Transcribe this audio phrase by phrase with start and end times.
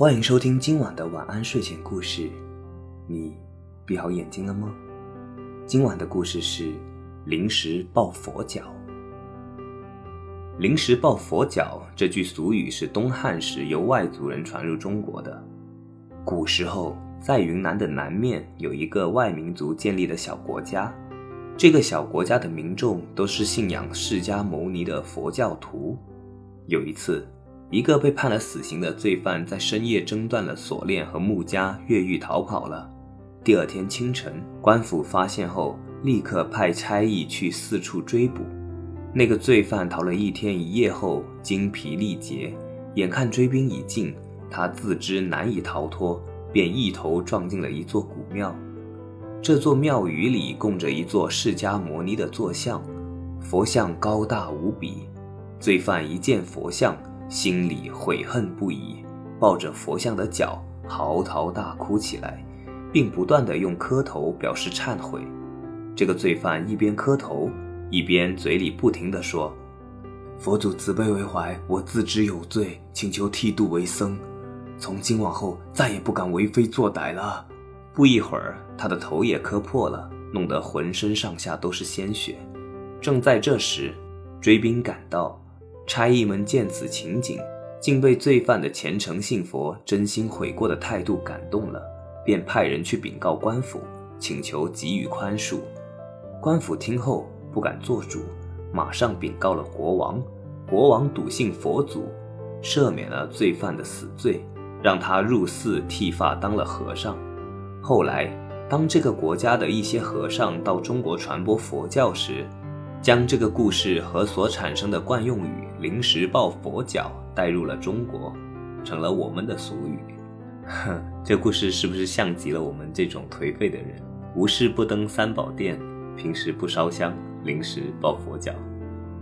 [0.00, 2.30] 欢迎收听今晚的晚安睡前故事。
[3.06, 3.36] 你
[3.84, 4.74] 闭好眼睛了吗？
[5.66, 6.72] 今晚的故事是
[7.26, 8.62] 临时抱佛脚。
[10.58, 15.44] 临时抱佛脚这句俗语是东汉时由外族人传入中国的。
[16.24, 20.90] 古时候，在云南的南面有一个外民族建立的小国家，
[21.58, 25.98] 这个小国家的民众都是信仰释迦牟尼的佛教徒。
[26.68, 27.28] 有一次，
[27.70, 32.90] 一个被判了死刑的罪犯在深夜挣断了锁链和木枷，越狱逃跑了。
[33.44, 38.42] 第二天清晨，官府发现后，立刻派差役去四处追捕。
[39.14, 42.52] 那个罪犯逃了一天一夜后，精疲力竭，
[42.96, 44.12] 眼看追兵已近，
[44.50, 46.20] 他自知难以逃脱，
[46.52, 48.54] 便一头撞进了一座古庙。
[49.40, 52.82] 这座庙宇里供着一座释迦牟尼的坐像，
[53.40, 55.08] 佛像高大无比。
[55.58, 56.96] 罪犯一见佛像，
[57.30, 59.04] 心里悔恨不已，
[59.38, 62.44] 抱着佛像的脚嚎啕大哭起来，
[62.92, 65.20] 并不断地用磕头表示忏悔。
[65.94, 67.48] 这个罪犯一边磕头，
[67.88, 69.54] 一边嘴里不停地说
[70.40, 74.18] ：“佛祖慈悲为怀，我自知有罪，请求剃度为僧。
[74.76, 77.46] 从今往后再也不敢为非作歹了。”
[77.94, 82.36] 不一会儿，他的头也磕破了，弄得浑身上下都是鲜血。
[83.00, 83.94] 正在这时，
[84.40, 85.40] 追兵赶到。
[85.90, 87.40] 差役们见此情景，
[87.80, 91.82] 竟被罪犯的虔诚信佛、真心悔过的态度感动了，
[92.24, 93.80] 便派人去禀告官府，
[94.16, 95.56] 请求给予宽恕。
[96.40, 98.20] 官府听后不敢做主，
[98.72, 100.22] 马上禀告了国王。
[100.64, 102.04] 国王笃信佛祖，
[102.62, 104.44] 赦免了罪犯的死罪，
[104.80, 107.18] 让他入寺剃发当了和尚。
[107.82, 108.30] 后来，
[108.68, 112.46] 当这个国家的一些和尚到中国传播佛教时，
[113.02, 118.30] 将这个故事和所产生的惯用语“临时抱佛脚”带入了中国，
[118.84, 119.98] 成了我们的俗语。
[120.66, 123.96] 哼， 这故事是不是像极了我们这种颓废的人？
[124.36, 125.80] 无事不登三宝殿，
[126.14, 128.52] 平时不烧香，临时抱佛脚。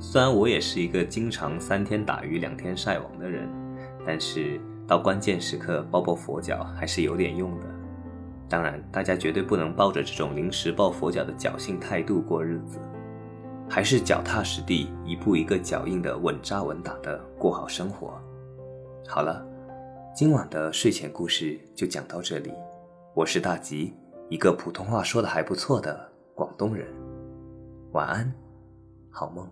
[0.00, 3.48] 虽然我也是一个经常三天打鱼两天晒网的人，
[4.04, 7.66] 但是到关键时刻抱抱佛脚还是有点用的。
[8.48, 12.80] 当然，大家绝对不能抱着这种临时抱佛脚的侥幸态度过日子。
[13.70, 18.18] 还是脚踏实地，一步一个脚印的稳扎稳打的过好生活。
[19.06, 19.46] 好了，
[20.14, 22.50] 今晚的睡前故事就讲到这里。
[23.14, 23.94] 我是大吉，
[24.30, 26.86] 一个普通话说的还不错的广东人。
[27.92, 28.32] 晚安，
[29.10, 29.46] 好梦。